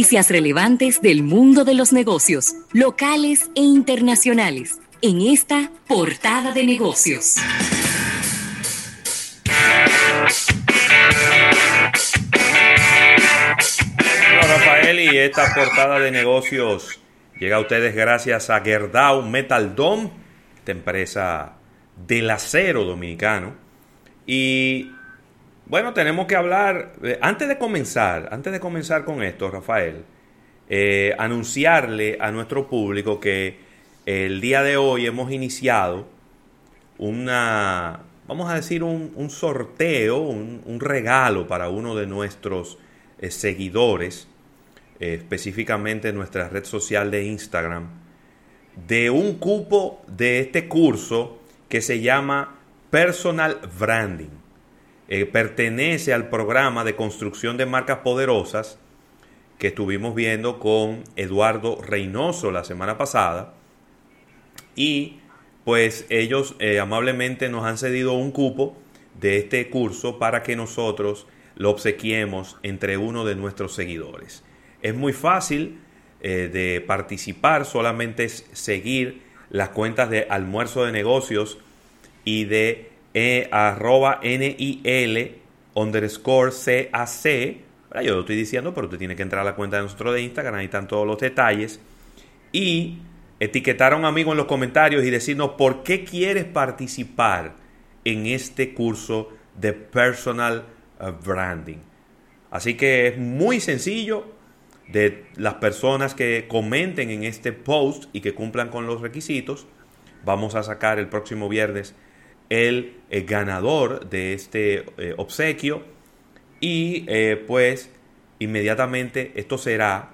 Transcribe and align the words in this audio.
Noticias 0.00 0.30
relevantes 0.30 1.02
del 1.02 1.24
mundo 1.24 1.64
de 1.64 1.74
los 1.74 1.92
negocios, 1.92 2.54
locales 2.72 3.50
e 3.56 3.62
internacionales, 3.62 4.78
en 5.02 5.20
esta 5.20 5.72
portada 5.88 6.52
de 6.52 6.62
negocios. 6.64 7.34
Rafael 14.40 15.00
y 15.00 15.18
esta 15.18 15.52
portada 15.52 15.98
de 15.98 16.12
negocios 16.12 17.00
llega 17.40 17.56
a 17.56 17.60
ustedes 17.60 17.92
gracias 17.96 18.50
a 18.50 18.60
Gerdau 18.60 19.22
Metal 19.22 19.74
Dome, 19.74 20.12
esta 20.58 20.70
empresa 20.70 21.54
del 22.06 22.30
acero 22.30 22.84
dominicano. 22.84 23.56
Y 24.28 24.92
bueno, 25.68 25.92
tenemos 25.92 26.26
que 26.26 26.34
hablar, 26.34 26.94
eh, 27.02 27.18
antes 27.20 27.46
de 27.46 27.58
comenzar, 27.58 28.30
antes 28.32 28.52
de 28.52 28.60
comenzar 28.60 29.04
con 29.04 29.22
esto, 29.22 29.50
Rafael, 29.50 30.04
eh, 30.70 31.14
anunciarle 31.18 32.16
a 32.20 32.30
nuestro 32.30 32.68
público 32.68 33.20
que 33.20 33.58
el 34.06 34.40
día 34.40 34.62
de 34.62 34.78
hoy 34.78 35.04
hemos 35.06 35.30
iniciado 35.30 36.06
una, 36.96 38.00
vamos 38.26 38.50
a 38.50 38.54
decir, 38.54 38.82
un, 38.82 39.30
sorteo, 39.30 40.20
un, 40.20 40.80
regalo 40.80 41.46
para 41.46 41.68
uno 41.68 41.94
de 41.94 42.06
nuestros 42.06 42.78
eh, 43.18 43.30
seguidores, 43.30 44.26
específicamente 45.00 46.08
en 46.08 46.14
nuestra 46.14 46.48
red 46.48 46.64
social 46.64 47.10
de 47.10 47.24
Instagram, 47.24 47.88
de 48.86 49.10
un 49.10 49.34
cupo 49.34 50.02
de 50.06 50.40
este 50.40 50.66
curso 50.66 51.38
que 51.68 51.82
se 51.82 52.00
llama 52.00 52.56
Personal 52.90 53.60
Branding. 53.78 54.47
Eh, 55.08 55.24
pertenece 55.24 56.12
al 56.12 56.28
programa 56.28 56.84
de 56.84 56.94
construcción 56.94 57.56
de 57.56 57.64
marcas 57.64 57.98
poderosas 57.98 58.78
que 59.58 59.68
estuvimos 59.68 60.14
viendo 60.14 60.58
con 60.58 61.02
Eduardo 61.16 61.80
Reynoso 61.82 62.50
la 62.50 62.64
semana 62.64 62.98
pasada. 62.98 63.54
Y 64.76 65.18
pues 65.64 66.06
ellos 66.08 66.54
eh, 66.58 66.78
amablemente 66.78 67.48
nos 67.48 67.64
han 67.64 67.78
cedido 67.78 68.12
un 68.12 68.30
cupo 68.32 68.76
de 69.20 69.38
este 69.38 69.68
curso 69.70 70.18
para 70.18 70.42
que 70.42 70.56
nosotros 70.56 71.26
lo 71.56 71.70
obsequiemos 71.70 72.56
entre 72.62 72.96
uno 72.96 73.24
de 73.24 73.34
nuestros 73.34 73.74
seguidores. 73.74 74.44
Es 74.80 74.94
muy 74.94 75.12
fácil 75.12 75.80
eh, 76.20 76.48
de 76.52 76.80
participar, 76.80 77.64
solamente 77.64 78.24
es 78.24 78.46
seguir 78.52 79.22
las 79.50 79.70
cuentas 79.70 80.10
de 80.10 80.26
almuerzo 80.30 80.84
de 80.84 80.92
negocios 80.92 81.58
y 82.24 82.44
de 82.44 82.87
e, 83.14 83.48
arroba 83.50 84.20
NIL 84.22 85.36
underscore 85.74 86.52
CAC. 86.52 87.56
Yo 88.02 88.14
lo 88.14 88.20
estoy 88.20 88.36
diciendo, 88.36 88.74
pero 88.74 88.86
usted 88.86 88.98
tiene 88.98 89.16
que 89.16 89.22
entrar 89.22 89.42
a 89.42 89.44
la 89.44 89.54
cuenta 89.54 89.76
de 89.76 89.84
nosotros 89.84 90.14
de 90.14 90.22
Instagram, 90.22 90.56
ahí 90.56 90.66
están 90.66 90.88
todos 90.88 91.06
los 91.06 91.18
detalles. 91.18 91.80
Y 92.52 92.98
etiquetar 93.40 93.92
a 93.92 93.96
un 93.96 94.04
amigo 94.04 94.32
en 94.32 94.36
los 94.36 94.46
comentarios 94.46 95.04
y 95.04 95.10
decirnos 95.10 95.50
por 95.50 95.82
qué 95.82 96.04
quieres 96.04 96.44
participar 96.44 97.54
en 98.04 98.26
este 98.26 98.74
curso 98.74 99.30
de 99.58 99.72
personal 99.72 100.64
uh, 101.00 101.12
branding. 101.24 101.78
Así 102.50 102.74
que 102.74 103.08
es 103.08 103.18
muy 103.18 103.60
sencillo 103.60 104.26
de 104.88 105.26
las 105.36 105.54
personas 105.54 106.14
que 106.14 106.46
comenten 106.48 107.10
en 107.10 107.24
este 107.24 107.52
post 107.52 108.04
y 108.12 108.20
que 108.20 108.34
cumplan 108.34 108.70
con 108.70 108.86
los 108.86 109.00
requisitos. 109.00 109.66
Vamos 110.24 110.54
a 110.54 110.62
sacar 110.62 110.98
el 110.98 111.08
próximo 111.08 111.48
viernes 111.48 111.94
el, 112.48 112.96
eh, 113.10 113.22
ganador 113.22 114.08
de 114.08 114.34
este 114.34 114.84
eh, 114.98 115.14
obsequio 115.16 115.82
y 116.60 117.04
eh, 117.08 117.42
pues 117.46 117.90
inmediatamente 118.38 119.32
esto 119.36 119.58
será 119.58 120.10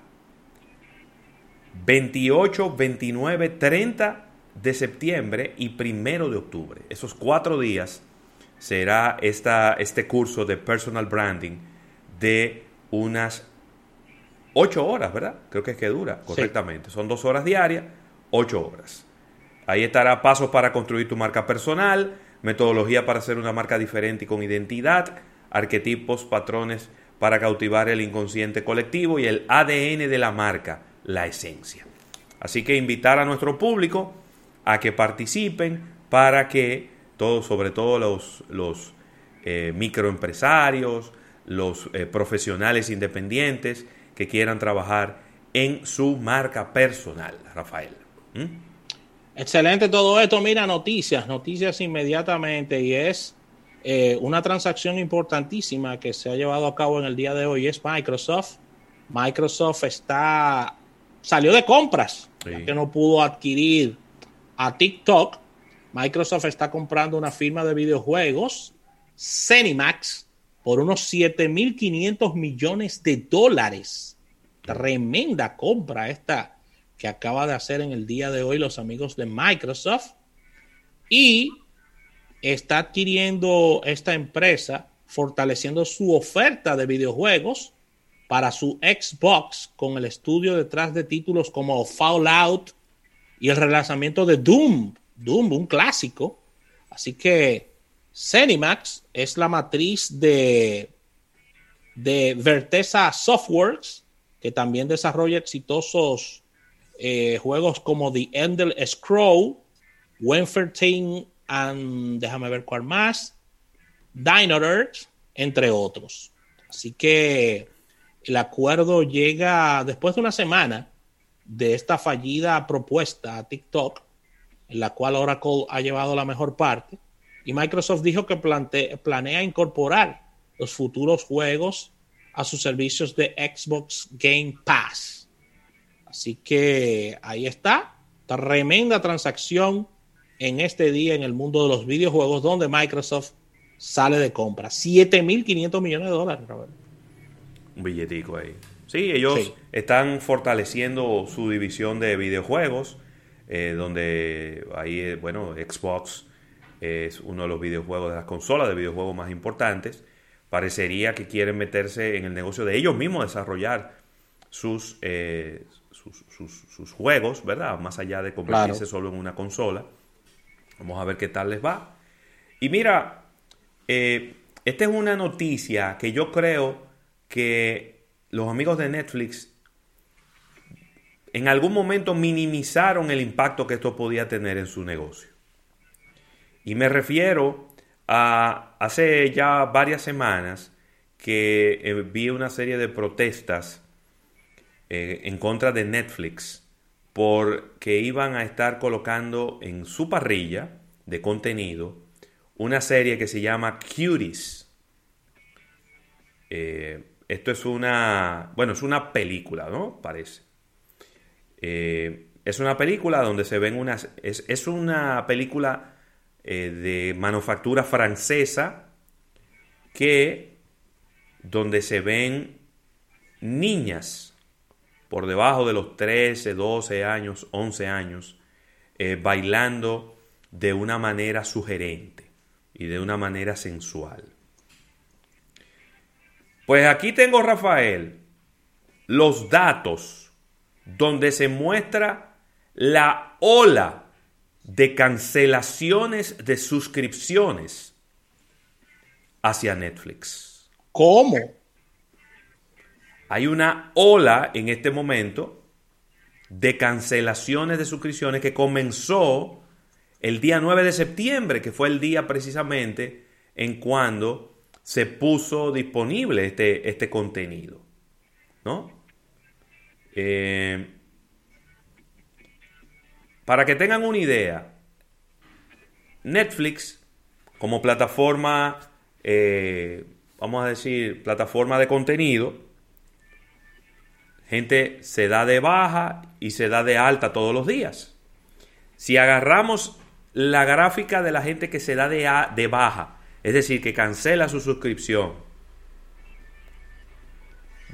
28, 1.86 2.76
29, 2.76 3.48
30 3.48 4.26
de 4.62 4.74
septiembre 4.74 5.54
y 5.56 5.70
primero 5.70 6.30
de 6.30 6.36
octubre. 6.36 6.82
Esos 6.88 7.14
cuatro 7.14 7.58
días 7.58 8.02
será 8.58 9.16
esta, 9.20 9.74
este 9.74 10.06
curso 10.06 10.44
de 10.44 10.56
personal 10.56 11.06
branding 11.06 11.58
de 12.20 12.62
unas 12.90 13.46
8 14.54 14.86
horas, 14.86 15.12
¿verdad? 15.12 15.34
Creo 15.50 15.62
que 15.62 15.72
es 15.72 15.76
que 15.76 15.88
dura 15.88 16.20
correctamente. 16.24 16.90
Son 16.90 17.08
dos 17.08 17.24
horas 17.24 17.44
diarias, 17.44 17.84
8 18.30 18.66
horas. 18.66 19.04
Ahí 19.66 19.82
estará 19.82 20.22
pasos 20.22 20.50
para 20.50 20.72
construir 20.72 21.08
tu 21.08 21.16
marca 21.16 21.46
personal, 21.46 22.18
metodología 22.44 23.06
para 23.06 23.18
hacer 23.18 23.38
una 23.38 23.52
marca 23.52 23.78
diferente 23.78 24.24
y 24.24 24.28
con 24.28 24.42
identidad, 24.42 25.16
arquetipos, 25.50 26.24
patrones 26.24 26.90
para 27.18 27.40
cautivar 27.40 27.88
el 27.88 28.02
inconsciente 28.02 28.62
colectivo 28.62 29.18
y 29.18 29.26
el 29.26 29.44
ADN 29.48 30.10
de 30.10 30.18
la 30.18 30.30
marca, 30.30 30.82
la 31.04 31.26
esencia. 31.26 31.86
Así 32.40 32.62
que 32.62 32.76
invitar 32.76 33.18
a 33.18 33.24
nuestro 33.24 33.56
público 33.58 34.14
a 34.66 34.78
que 34.78 34.92
participen 34.92 35.80
para 36.10 36.48
que 36.48 36.90
todos, 37.16 37.46
sobre 37.46 37.70
todo 37.70 37.98
los, 37.98 38.94
eh, 39.44 39.72
microempresarios, 39.74 41.12
los 41.46 41.88
eh, 41.94 42.04
profesionales 42.04 42.90
independientes 42.90 43.86
que 44.14 44.28
quieran 44.28 44.58
trabajar 44.58 45.22
en 45.54 45.86
su 45.86 46.18
marca 46.18 46.74
personal, 46.74 47.38
Rafael. 47.54 47.96
Excelente 49.36 49.88
todo 49.88 50.20
esto. 50.20 50.40
Mira, 50.40 50.66
noticias, 50.66 51.26
noticias 51.26 51.80
inmediatamente. 51.80 52.80
Y 52.80 52.94
es 52.94 53.34
eh, 53.82 54.16
una 54.20 54.42
transacción 54.42 54.98
importantísima 54.98 55.98
que 55.98 56.12
se 56.12 56.30
ha 56.30 56.36
llevado 56.36 56.66
a 56.66 56.74
cabo 56.74 56.98
en 57.00 57.06
el 57.06 57.16
día 57.16 57.34
de 57.34 57.46
hoy. 57.46 57.66
Es 57.66 57.84
Microsoft. 57.84 58.56
Microsoft 59.08 59.84
está 59.84 60.76
salió 61.24 61.54
de 61.54 61.64
compras, 61.64 62.28
que 62.44 62.74
no 62.74 62.90
pudo 62.90 63.22
adquirir 63.22 63.96
a 64.56 64.76
TikTok. 64.76 65.38
Microsoft 65.94 66.44
está 66.44 66.70
comprando 66.70 67.16
una 67.16 67.30
firma 67.30 67.64
de 67.64 67.72
videojuegos, 67.72 68.74
Cenimax, 69.16 70.28
por 70.62 70.80
unos 70.80 71.12
7.500 71.12 72.34
millones 72.34 73.02
de 73.02 73.16
dólares. 73.16 74.18
Tremenda 74.60 75.56
compra 75.56 76.10
esta 76.10 76.53
que 77.04 77.08
acaba 77.08 77.46
de 77.46 77.52
hacer 77.52 77.82
en 77.82 77.92
el 77.92 78.06
día 78.06 78.30
de 78.30 78.42
hoy 78.42 78.56
los 78.56 78.78
amigos 78.78 79.14
de 79.14 79.26
Microsoft 79.26 80.12
y 81.10 81.50
está 82.40 82.78
adquiriendo 82.78 83.82
esta 83.84 84.14
empresa 84.14 84.88
fortaleciendo 85.04 85.84
su 85.84 86.14
oferta 86.14 86.76
de 86.76 86.86
videojuegos 86.86 87.74
para 88.26 88.50
su 88.50 88.78
Xbox 88.80 89.70
con 89.76 89.98
el 89.98 90.06
estudio 90.06 90.56
detrás 90.56 90.94
de 90.94 91.04
títulos 91.04 91.50
como 91.50 91.84
Fallout 91.84 92.70
y 93.38 93.50
el 93.50 93.56
relanzamiento 93.56 94.24
de 94.24 94.38
Doom, 94.38 94.94
Doom, 95.16 95.52
un 95.52 95.66
clásico. 95.66 96.38
Así 96.88 97.12
que 97.12 97.70
Cenimax 98.14 99.04
es 99.12 99.36
la 99.36 99.48
matriz 99.48 100.18
de, 100.18 100.88
de 101.96 102.82
Softworks, 102.82 104.06
que 104.40 104.52
también 104.52 104.88
desarrolla 104.88 105.36
exitosos 105.36 106.43
eh, 106.98 107.38
juegos 107.38 107.80
como 107.80 108.12
The 108.12 108.28
Endel 108.32 108.74
Scroll, 108.86 109.56
Wenfertine 110.20 111.26
and 111.46 112.20
déjame 112.20 112.48
ver 112.48 112.64
cuál 112.64 112.82
más, 112.82 113.36
Dinosaur, 114.12 114.90
entre 115.34 115.70
otros. 115.70 116.32
Así 116.68 116.92
que 116.92 117.68
el 118.24 118.36
acuerdo 118.36 119.02
llega 119.02 119.84
después 119.84 120.14
de 120.14 120.20
una 120.20 120.32
semana 120.32 120.90
de 121.44 121.74
esta 121.74 121.98
fallida 121.98 122.66
propuesta 122.66 123.36
a 123.36 123.48
TikTok, 123.48 124.02
en 124.68 124.80
la 124.80 124.90
cual 124.90 125.16
Oracle 125.16 125.66
ha 125.68 125.80
llevado 125.80 126.16
la 126.16 126.24
mejor 126.24 126.56
parte, 126.56 126.98
y 127.44 127.52
Microsoft 127.52 128.02
dijo 128.02 128.24
que 128.24 128.36
planea 128.36 129.42
incorporar 129.42 130.22
los 130.58 130.72
futuros 130.72 131.24
juegos 131.24 131.92
a 132.32 132.44
sus 132.44 132.62
servicios 132.62 133.14
de 133.14 133.34
Xbox 133.36 134.08
Game 134.12 134.54
Pass. 134.64 135.23
Así 136.14 136.36
que 136.36 137.18
ahí 137.22 137.44
está, 137.48 137.96
tremenda 138.26 139.02
transacción 139.02 139.88
en 140.38 140.60
este 140.60 140.92
día 140.92 141.16
en 141.16 141.24
el 141.24 141.32
mundo 141.32 141.64
de 141.64 141.70
los 141.70 141.86
videojuegos 141.86 142.40
donde 142.40 142.68
Microsoft 142.68 143.32
sale 143.78 144.18
de 144.18 144.32
compra. 144.32 144.68
7.500 144.68 145.80
millones 145.82 146.06
de 146.06 146.12
dólares, 146.12 146.46
Un 147.74 147.82
billetico 147.82 148.36
ahí. 148.36 148.54
Sí, 148.86 149.10
ellos 149.10 149.54
están 149.72 150.20
fortaleciendo 150.20 151.26
su 151.26 151.50
división 151.50 151.98
de 151.98 152.16
videojuegos, 152.16 152.96
eh, 153.48 153.74
donde 153.76 154.68
ahí, 154.76 155.00
eh, 155.00 155.16
bueno, 155.16 155.56
Xbox 155.56 156.26
es 156.80 157.18
uno 157.22 157.42
de 157.42 157.48
los 157.48 157.60
videojuegos 157.60 158.10
de 158.10 158.18
las 158.18 158.24
consolas 158.24 158.68
de 158.68 158.76
videojuegos 158.76 159.16
más 159.16 159.32
importantes. 159.32 160.04
Parecería 160.48 161.12
que 161.16 161.26
quieren 161.26 161.58
meterse 161.58 162.18
en 162.18 162.24
el 162.24 162.34
negocio 162.34 162.64
de 162.64 162.76
ellos 162.76 162.94
mismos, 162.94 163.24
desarrollar 163.24 164.04
sus, 164.54 164.98
eh, 165.02 165.64
sus, 166.12 166.92
juegos, 166.92 167.44
¿verdad? 167.44 167.78
Más 167.78 167.98
allá 167.98 168.22
de 168.22 168.34
convertirse 168.34 168.86
solo 168.86 169.08
en 169.08 169.16
una 169.16 169.34
consola. 169.34 169.84
Vamos 170.78 171.00
a 171.00 171.04
ver 171.04 171.16
qué 171.16 171.28
tal 171.28 171.50
les 171.50 171.64
va. 171.64 171.96
Y 172.60 172.68
mira, 172.68 173.24
eh, 173.88 174.36
esta 174.64 174.84
es 174.84 174.90
una 174.90 175.16
noticia 175.16 175.96
que 175.98 176.12
yo 176.12 176.32
creo 176.32 176.86
que 177.28 178.04
los 178.30 178.48
amigos 178.48 178.78
de 178.78 178.88
Netflix 178.88 179.52
en 181.32 181.48
algún 181.48 181.72
momento 181.72 182.14
minimizaron 182.14 183.10
el 183.10 183.20
impacto 183.20 183.66
que 183.66 183.74
esto 183.74 183.96
podía 183.96 184.28
tener 184.28 184.56
en 184.56 184.66
su 184.66 184.84
negocio. 184.84 185.30
Y 186.64 186.74
me 186.74 186.88
refiero 186.88 187.68
a 188.06 188.76
hace 188.78 189.30
ya 189.32 189.64
varias 189.66 190.02
semanas 190.02 190.72
que 191.16 191.80
eh, 191.82 191.94
vi 192.02 192.30
una 192.30 192.50
serie 192.50 192.78
de 192.78 192.88
protestas 192.88 193.83
eh, 194.90 195.22
en 195.24 195.38
contra 195.38 195.72
de 195.72 195.84
Netflix 195.84 196.68
porque 197.12 197.98
iban 197.98 198.34
a 198.34 198.42
estar 198.42 198.78
colocando 198.78 199.58
en 199.62 199.84
su 199.84 200.08
parrilla 200.08 200.80
de 201.06 201.20
contenido 201.20 202.04
una 202.56 202.80
serie 202.80 203.18
que 203.18 203.26
se 203.26 203.40
llama 203.40 203.78
Cuties. 203.78 204.72
Eh, 206.50 207.04
esto 207.28 207.50
es 207.50 207.64
una, 207.64 208.52
bueno, 208.56 208.72
es 208.72 208.82
una 208.82 209.12
película, 209.12 209.70
¿no? 209.70 210.00
Parece. 210.02 210.42
es 211.60 212.58
una 212.60 212.76
película 212.76 213.22
donde 213.22 213.44
se 213.44 213.58
ven 213.58 213.78
unas, 213.78 214.10
es, 214.22 214.44
es 214.48 214.66
una 214.66 215.26
película 215.26 215.94
de 216.42 217.14
manufactura 217.16 217.84
francesa 217.84 218.90
que 219.94 220.58
donde 221.44 221.80
se 221.80 222.00
ven 222.00 222.58
niñas 223.40 224.33
por 225.08 225.26
debajo 225.26 225.66
de 225.66 225.72
los 225.72 225.96
13, 225.96 226.54
12 226.54 227.04
años, 227.04 227.46
11 227.50 227.86
años, 227.86 228.38
eh, 228.98 229.18
bailando 229.20 230.16
de 230.50 230.72
una 230.72 230.98
manera 230.98 231.44
sugerente 231.44 232.30
y 232.72 232.86
de 232.86 233.00
una 233.00 233.16
manera 233.16 233.56
sensual. 233.56 234.24
Pues 236.66 236.86
aquí 236.86 237.12
tengo, 237.12 237.42
Rafael, 237.42 238.20
los 239.06 239.50
datos 239.50 240.32
donde 240.84 241.32
se 241.32 241.48
muestra 241.48 242.36
la 242.74 243.36
ola 243.40 244.06
de 244.62 244.94
cancelaciones 244.94 246.44
de 246.44 246.56
suscripciones 246.56 247.94
hacia 249.42 249.74
Netflix. 249.74 250.70
¿Cómo? 250.90 251.36
Hay 253.28 253.46
una 253.46 253.90
ola 253.94 254.50
en 254.54 254.68
este 254.68 254.90
momento 254.90 255.64
de 256.48 256.76
cancelaciones 256.76 257.78
de 257.78 257.84
suscripciones 257.84 258.40
que 258.40 258.54
comenzó 258.54 259.62
el 260.20 260.40
día 260.40 260.60
9 260.60 260.84
de 260.84 260.92
septiembre, 260.92 261.60
que 261.60 261.72
fue 261.72 261.88
el 261.88 262.00
día 262.00 262.26
precisamente 262.26 263.26
en 263.54 263.80
cuando 263.80 264.64
se 264.82 265.06
puso 265.06 265.72
disponible 265.72 266.46
este, 266.46 266.88
este 266.88 267.10
contenido. 267.10 267.80
¿No? 268.64 269.04
Eh, 270.14 270.86
para 273.44 273.66
que 273.66 273.74
tengan 273.74 274.04
una 274.04 274.18
idea, 274.18 274.74
Netflix 276.22 277.04
como 277.58 277.82
plataforma 277.82 278.78
eh, 279.24 280.04
vamos 280.38 280.62
a 280.62 280.68
decir, 280.68 281.22
plataforma 281.22 281.78
de 281.78 281.88
contenido, 281.88 282.54
gente 284.48 285.02
se 285.02 285.28
da 285.28 285.46
de 285.46 285.60
baja 285.60 286.22
y 286.40 286.50
se 286.50 286.68
da 286.68 286.84
de 286.84 286.98
alta 286.98 287.32
todos 287.32 287.54
los 287.54 287.66
días. 287.66 288.16
Si 288.96 289.16
agarramos 289.16 289.98
la 290.32 290.64
gráfica 290.64 291.22
de 291.22 291.32
la 291.32 291.42
gente 291.42 291.70
que 291.70 291.80
se 291.80 291.94
da 291.94 292.08
de, 292.08 292.30
de 292.54 292.66
baja, 292.66 293.16
es 293.42 293.54
decir, 293.54 293.80
que 293.80 293.94
cancela 293.94 294.48
su 294.48 294.60
suscripción, 294.60 295.34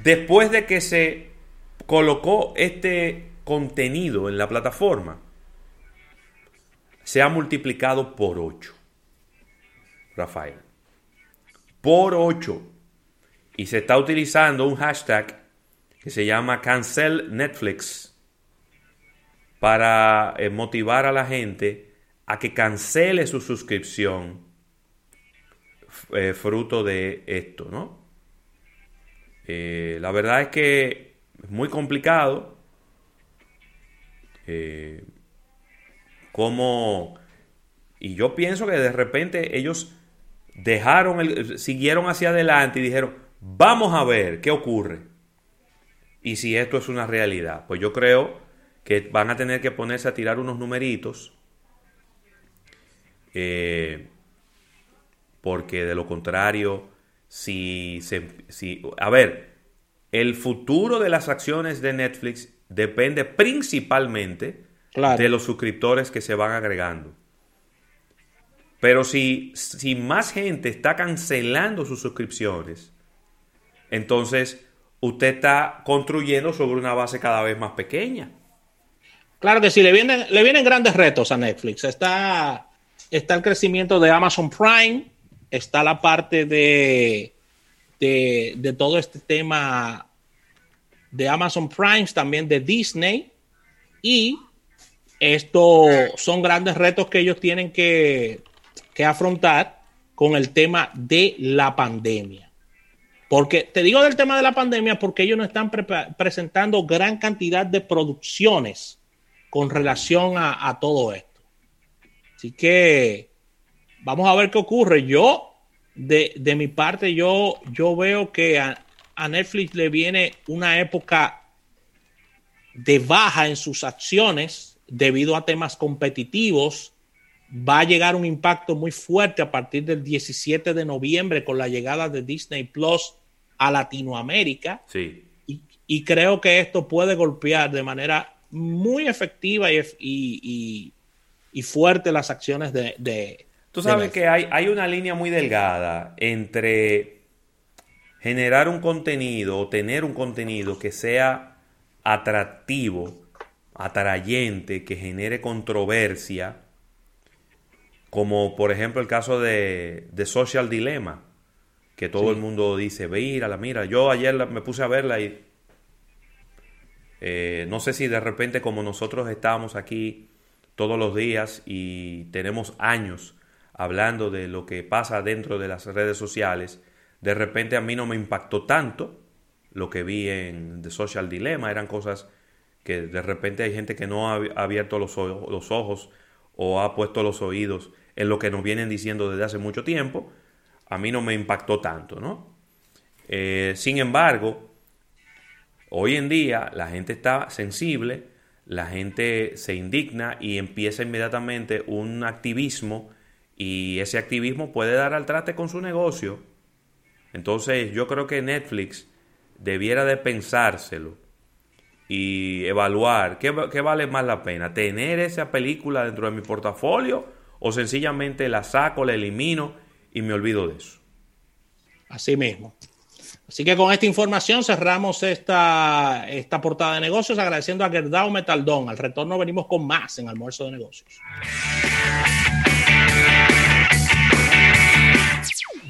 después 0.03 0.51
de 0.51 0.65
que 0.65 0.81
se 0.81 1.31
colocó 1.85 2.53
este 2.55 3.31
contenido 3.43 4.29
en 4.29 4.37
la 4.37 4.47
plataforma, 4.47 5.19
se 7.03 7.21
ha 7.21 7.29
multiplicado 7.29 8.15
por 8.15 8.39
8. 8.39 8.73
Rafael 10.15 10.71
por 11.81 12.13
8. 12.13 12.61
Y 13.57 13.65
se 13.65 13.79
está 13.79 13.97
utilizando 13.97 14.67
un 14.67 14.75
hashtag 14.75 15.40
que 16.01 16.09
se 16.09 16.25
llama 16.25 16.61
Cancel 16.61 17.35
Netflix 17.35 18.17
para 19.59 20.33
eh, 20.37 20.49
motivar 20.49 21.05
a 21.05 21.11
la 21.11 21.25
gente 21.25 21.93
a 22.25 22.39
que 22.39 22.53
cancele 22.53 23.27
su 23.27 23.39
suscripción 23.39 24.41
eh, 26.13 26.33
fruto 26.33 26.83
de 26.83 27.23
esto, 27.27 27.67
¿no? 27.69 28.01
Eh, 29.45 29.99
la 30.01 30.11
verdad 30.11 30.41
es 30.41 30.47
que 30.47 31.17
es 31.43 31.49
muy 31.49 31.69
complicado 31.69 32.57
como 36.33 37.17
y 37.99 38.15
yo 38.15 38.35
pienso 38.35 38.65
que 38.65 38.73
de 38.73 38.91
repente 38.91 39.57
ellos 39.57 39.95
dejaron 40.55 41.21
el, 41.21 41.59
siguieron 41.59 42.09
hacia 42.09 42.29
adelante 42.29 42.79
y 42.79 42.83
dijeron, 42.83 43.15
vamos 43.39 43.93
a 43.93 44.03
ver 44.03 44.41
qué 44.41 44.51
ocurre. 44.51 45.10
Y 46.21 46.35
si 46.35 46.55
esto 46.55 46.77
es 46.77 46.87
una 46.87 47.07
realidad, 47.07 47.65
pues 47.67 47.79
yo 47.79 47.93
creo 47.93 48.39
que 48.83 49.01
van 49.11 49.29
a 49.29 49.35
tener 49.35 49.61
que 49.61 49.71
ponerse 49.71 50.07
a 50.07 50.13
tirar 50.13 50.39
unos 50.39 50.57
numeritos, 50.57 51.33
eh, 53.33 54.07
porque 55.41 55.85
de 55.85 55.95
lo 55.95 56.05
contrario, 56.07 56.89
si, 57.27 57.99
se, 58.01 58.27
si, 58.49 58.81
a 58.97 59.09
ver, 59.09 59.51
el 60.11 60.35
futuro 60.35 60.99
de 60.99 61.09
las 61.09 61.29
acciones 61.29 61.81
de 61.81 61.93
Netflix 61.93 62.53
depende 62.69 63.25
principalmente 63.25 64.65
de 64.93 65.29
los 65.29 65.43
suscriptores 65.43 66.11
que 66.11 66.21
se 66.21 66.35
van 66.35 66.51
agregando. 66.51 67.15
Pero 68.79 69.03
si, 69.03 69.53
si 69.55 69.95
más 69.95 70.33
gente 70.33 70.69
está 70.69 70.95
cancelando 70.95 71.85
sus 71.85 72.01
suscripciones, 72.01 72.93
entonces 73.91 74.67
usted 75.01 75.35
está 75.35 75.81
construyendo 75.83 76.53
sobre 76.53 76.79
una 76.79 76.93
base 76.93 77.19
cada 77.19 77.41
vez 77.41 77.57
más 77.57 77.71
pequeña. 77.71 78.31
Claro 79.39 79.59
que 79.59 79.71
sí, 79.71 79.81
le 79.81 79.91
vienen, 79.91 80.25
le 80.29 80.43
vienen 80.43 80.63
grandes 80.63 80.95
retos 80.95 81.31
a 81.31 81.37
Netflix. 81.37 81.83
Está, 81.83 82.69
está 83.09 83.33
el 83.33 83.41
crecimiento 83.41 83.99
de 83.99 84.11
Amazon 84.11 84.49
Prime, 84.49 85.05
está 85.49 85.83
la 85.83 85.99
parte 85.99 86.45
de, 86.45 87.33
de, 87.99 88.75
todo 88.77 88.99
este 88.99 89.19
tema 89.19 90.07
de 91.09 91.27
Amazon 91.27 91.67
Prime, 91.67 92.05
también 92.13 92.47
de 92.47 92.59
Disney. 92.59 93.31
Y 94.03 94.37
esto 95.19 95.85
son 96.17 96.43
grandes 96.43 96.77
retos 96.77 97.07
que 97.07 97.19
ellos 97.19 97.39
tienen 97.39 97.71
que, 97.71 98.43
que 98.93 99.05
afrontar 99.05 99.81
con 100.13 100.35
el 100.35 100.51
tema 100.51 100.91
de 100.93 101.35
la 101.39 101.75
pandemia. 101.75 102.50
Porque 103.31 103.63
te 103.63 103.81
digo 103.81 104.03
del 104.03 104.17
tema 104.17 104.35
de 104.35 104.43
la 104.43 104.51
pandemia 104.51 104.99
porque 104.99 105.23
ellos 105.23 105.37
no 105.37 105.45
están 105.45 105.71
presentando 106.17 106.85
gran 106.85 107.17
cantidad 107.17 107.65
de 107.65 107.79
producciones 107.79 108.99
con 109.49 109.69
relación 109.69 110.33
a, 110.35 110.77
todo 110.81 111.13
esto. 111.13 111.41
Así 112.35 112.51
que 112.51 113.31
vamos 114.01 114.27
a 114.27 114.35
ver 114.35 114.51
qué 114.51 114.57
ocurre. 114.57 115.05
Yo, 115.05 115.53
de, 115.95 116.55
mi 116.57 116.67
parte, 116.67 117.15
yo, 117.15 117.61
yo 117.71 117.95
veo 117.95 118.33
que 118.33 118.59
a 118.59 119.27
Netflix 119.29 119.75
le 119.75 119.87
viene 119.87 120.33
una 120.49 120.81
época 120.81 121.41
de 122.73 122.99
baja 122.99 123.47
en 123.47 123.55
sus 123.55 123.85
acciones 123.85 124.77
debido 124.87 125.37
a 125.37 125.45
temas 125.45 125.77
competitivos 125.77 126.91
va 127.49 127.79
a 127.79 127.83
llegar 127.85 128.17
un 128.17 128.25
impacto 128.25 128.75
muy 128.75 128.91
fuerte 128.91 129.41
a 129.41 129.51
partir 129.51 129.85
del 129.85 130.03
17 130.03 130.73
de 130.73 130.83
noviembre 130.83 131.45
con 131.45 131.57
la 131.57 131.69
llegada 131.69 132.09
de 132.09 132.23
Disney 132.23 132.65
Plus 132.65 133.15
a 133.61 133.69
Latinoamérica. 133.69 134.81
Sí. 134.87 135.25
Y, 135.87 136.03
creo 136.05 136.39
que 136.39 136.61
esto 136.61 136.87
puede 136.87 137.15
golpear 137.15 137.69
de 137.69 137.83
manera 137.83 138.33
muy 138.49 139.07
efectiva 139.07 139.69
y, 139.71 140.93
y, 141.53 141.61
fuerte 141.61 142.11
las 142.13 142.29
acciones 142.29 142.71
de... 142.71 143.45
Tú 143.73 143.81
sabes 143.81 144.11
que 144.11 144.27
hay, 144.27 144.47
hay 144.51 144.69
una 144.69 144.87
línea 144.87 145.15
muy 145.15 145.29
delgada 145.29 146.15
entre 146.17 147.19
generar 148.21 148.69
un 148.69 148.79
contenido 148.79 149.59
o 149.59 149.67
tener 149.67 150.05
un 150.05 150.13
contenido 150.13 150.79
que 150.79 150.93
sea 150.93 151.57
atractivo, 152.03 153.13
atrayente, 153.73 154.85
que 154.85 154.95
genere 154.95 155.41
controversia 155.41 156.61
como 158.11 158.57
por 158.57 158.73
ejemplo 158.73 159.01
el 159.01 159.07
caso 159.07 159.39
de, 159.39 160.05
Social 160.25 160.69
Dilemma, 160.69 161.23
que 162.01 162.09
todo 162.09 162.31
el 162.31 162.37
mundo 162.37 162.77
dice, 162.77 163.07
la 163.07 163.57
mira, 163.57 163.85
yo 163.85 164.09
ayer 164.09 164.33
me 164.47 164.61
puse 164.61 164.81
a 164.81 164.87
verla 164.87 165.19
y 165.19 165.45
eh, 167.19 167.67
no 167.69 167.79
sé 167.79 167.93
si 167.93 168.07
de 168.07 168.19
repente 168.19 168.59
como 168.59 168.81
nosotros 168.81 169.29
estamos 169.29 169.75
aquí 169.75 170.31
todos 170.73 170.97
los 170.97 171.13
días 171.13 171.61
y 171.63 172.23
tenemos 172.31 172.73
años 172.79 173.35
hablando 173.73 174.31
de 174.31 174.47
lo 174.47 174.65
que 174.65 174.81
pasa 174.81 175.21
dentro 175.21 175.59
de 175.59 175.67
las 175.67 175.85
redes 175.85 176.17
sociales, 176.17 176.81
de 177.19 177.35
repente 177.35 177.77
a 177.77 177.81
mí 177.81 177.95
no 177.95 178.07
me 178.07 178.15
impactó 178.15 178.65
tanto 178.65 179.21
lo 179.71 179.91
que 179.91 180.01
vi 180.01 180.27
en 180.27 180.81
The 180.81 180.89
Social 180.89 181.29
Dilemma, 181.29 181.69
eran 181.69 181.85
cosas 181.85 182.27
que 182.83 183.03
de 183.03 183.21
repente 183.21 183.61
hay 183.61 183.75
gente 183.75 183.95
que 183.95 184.07
no 184.07 184.31
ha 184.31 184.37
abierto 184.55 184.97
los, 184.97 185.15
los 185.17 185.69
ojos 185.69 186.09
o 186.55 186.81
ha 186.81 186.95
puesto 186.95 187.21
los 187.21 187.43
oídos 187.43 187.91
en 188.15 188.27
lo 188.27 188.39
que 188.39 188.49
nos 188.49 188.63
vienen 188.63 188.89
diciendo 188.89 189.29
desde 189.29 189.43
hace 189.43 189.57
mucho 189.59 189.83
tiempo, 189.83 190.33
a 190.91 190.97
mí 190.97 191.09
no 191.09 191.21
me 191.21 191.33
impactó 191.33 191.79
tanto, 191.79 192.19
¿no? 192.19 192.57
Eh, 193.29 193.71
sin 193.77 193.97
embargo, 193.97 194.75
hoy 195.89 196.17
en 196.17 196.27
día 196.27 196.69
la 196.73 196.89
gente 196.89 197.13
está 197.13 197.49
sensible, 197.49 198.25
la 198.65 198.87
gente 198.87 199.55
se 199.55 199.73
indigna 199.73 200.35
y 200.41 200.57
empieza 200.57 201.03
inmediatamente 201.03 201.81
un 201.87 202.25
activismo 202.25 203.09
y 203.55 203.99
ese 203.99 204.17
activismo 204.17 204.73
puede 204.73 204.93
dar 204.93 205.13
al 205.13 205.25
trate 205.25 205.55
con 205.55 205.69
su 205.69 205.79
negocio. 205.79 206.39
Entonces 207.31 207.93
yo 207.93 208.05
creo 208.05 208.27
que 208.27 208.41
Netflix 208.41 209.09
debiera 209.57 210.03
de 210.03 210.17
pensárselo 210.17 211.17
y 212.09 212.65
evaluar 212.65 213.39
qué, 213.39 213.51
vale 213.51 214.07
más 214.07 214.25
la 214.25 214.43
pena, 214.43 214.73
tener 214.73 215.19
esa 215.19 215.51
película 215.51 216.03
dentro 216.03 216.29
de 216.29 216.35
mi 216.35 216.41
portafolio 216.41 217.31
o 217.61 217.71
sencillamente 217.71 218.49
la 218.49 218.63
saco, 218.63 219.05
la 219.05 219.13
elimino 219.13 219.79
y 220.11 220.21
me 220.21 220.33
olvido 220.33 220.67
de 220.67 220.77
eso. 220.77 220.99
Así 222.09 222.35
mismo. 222.35 222.73
Así 223.47 223.65
que 223.65 223.75
con 223.75 223.91
esta 223.91 224.05
información 224.05 224.63
cerramos 224.63 225.23
esta, 225.23 226.25
esta 226.29 226.61
portada 226.61 226.95
de 226.95 227.01
negocios 227.01 227.37
agradeciendo 227.37 227.83
a 227.83 227.89
Gerdau 227.89 228.29
Metaldón. 228.29 228.89
Al 228.89 228.97
retorno 228.97 229.37
venimos 229.37 229.67
con 229.67 229.85
más 229.85 230.19
en 230.19 230.29
Almuerzo 230.29 230.65
de 230.65 230.71
Negocios. 230.71 231.09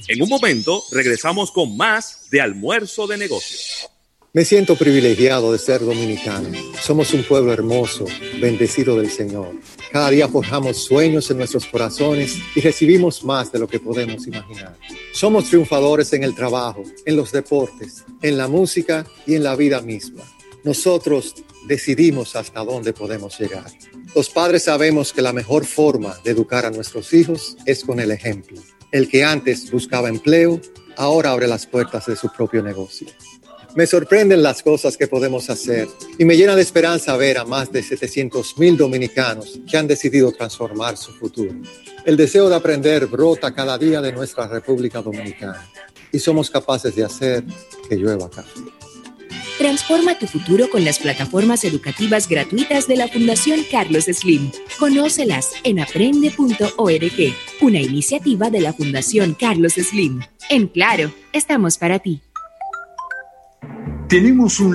En 0.08 0.22
un 0.22 0.30
momento 0.30 0.84
regresamos 0.92 1.52
con 1.52 1.78
más 1.78 2.28
de 2.32 2.42
Almuerzo 2.42 3.08
de 3.08 3.18
Negocios. 3.18 3.90
Me 4.34 4.46
siento 4.46 4.78
privilegiado 4.78 5.52
de 5.52 5.60
ser 5.60 5.82
dominicano. 5.82 6.48
Somos 6.82 7.14
un 7.14 7.22
pueblo 7.22 7.52
hermoso, 7.52 8.06
bendecido 8.40 8.96
del 8.96 9.12
Señor. 9.12 9.56
Cada 9.92 10.10
día 10.10 10.30
forjamos 10.30 10.86
sueños 10.86 11.30
en 11.30 11.38
nuestros 11.38 11.66
corazones 11.66 12.38
y 12.56 12.62
recibimos 12.62 13.26
más 13.26 13.52
de 13.52 13.60
lo 13.60 13.68
que 13.68 13.82
podemos 13.82 14.26
imaginar. 14.28 14.78
Somos 15.14 15.50
triunfadores 15.50 16.14
en 16.14 16.24
el 16.24 16.34
trabajo, 16.34 16.82
en 17.06 17.18
los 17.18 17.34
deportes, 17.34 18.06
en 18.22 18.38
la 18.38 18.48
música 18.48 19.06
y 19.28 19.36
en 19.36 19.44
la 19.44 19.58
vida 19.58 19.82
misma. 19.82 20.24
Nosotros 20.64 21.36
decidimos 21.68 22.38
hasta 22.38 22.64
dónde 22.64 22.94
podemos 22.94 23.38
llegar. 23.38 23.70
Los 24.16 24.30
padres 24.30 24.64
sabemos 24.64 25.12
que 25.12 25.22
la 25.22 25.34
mejor 25.34 25.66
forma 25.66 26.18
de 26.24 26.32
educar 26.32 26.66
a 26.66 26.72
nuestros 26.72 27.14
hijos 27.14 27.58
es 27.66 27.84
con 27.84 28.00
el 28.00 28.12
ejemplo. 28.12 28.62
El 28.94 29.10
que 29.10 29.26
antes 29.26 29.70
buscaba 29.70 30.08
empleo, 30.08 30.62
ahora 30.96 31.32
abre 31.32 31.48
las 31.48 31.66
puertas 31.66 32.06
de 32.06 32.16
su 32.16 32.32
propio 32.32 32.64
negocio. 32.64 33.08
Me 33.76 33.88
sorprenden 33.88 34.44
las 34.44 34.62
cosas 34.64 34.98
que 34.98 35.08
podemos 35.08 35.50
hacer 35.50 35.88
y 36.18 36.26
me 36.26 36.36
llena 36.36 36.56
de 36.56 36.62
esperanza 36.62 37.16
ver 37.16 37.38
a 37.38 37.46
más 37.46 37.72
de 37.72 37.82
700 37.82 38.58
mil 38.58 38.76
dominicanos 38.76 39.60
que 39.70 39.78
han 39.78 39.88
decidido 39.88 40.32
transformar 40.34 40.98
su 40.98 41.14
futuro. 41.14 41.54
El 42.06 42.18
deseo 42.18 42.50
de 42.50 42.56
aprender 42.56 43.08
brota 43.08 43.54
cada 43.54 43.78
día 43.78 44.02
de 44.02 44.12
nuestra 44.12 44.48
República 44.48 45.02
Dominicana 45.02 45.70
y 46.12 46.20
somos 46.20 46.50
capaces 46.50 46.94
de 46.96 47.06
hacer 47.06 47.46
que 47.88 47.96
llueva 47.96 48.30
café. 48.30 48.60
Transforma 49.58 50.18
tu 50.18 50.26
futuro 50.28 50.70
con 50.70 50.84
las 50.84 51.00
plataformas 51.00 51.64
educativas 51.64 52.28
gratuitas 52.28 52.88
de 52.88 52.96
la 52.98 53.08
Fundación 53.08 53.60
Carlos 53.70 54.06
Slim. 54.06 54.52
Conócelas 54.80 55.52
en 55.64 55.80
aprende.org, 55.80 57.36
una 57.62 57.80
iniciativa 57.80 58.50
de 58.50 58.60
la 58.60 58.74
Fundación 58.74 59.36
Carlos 59.40 59.74
Slim. 59.74 60.22
En 60.50 60.68
Claro, 60.68 61.14
estamos 61.32 61.78
para 61.78 62.00
ti. 62.00 62.22
Tenemos 64.12 64.60
un 64.60 64.70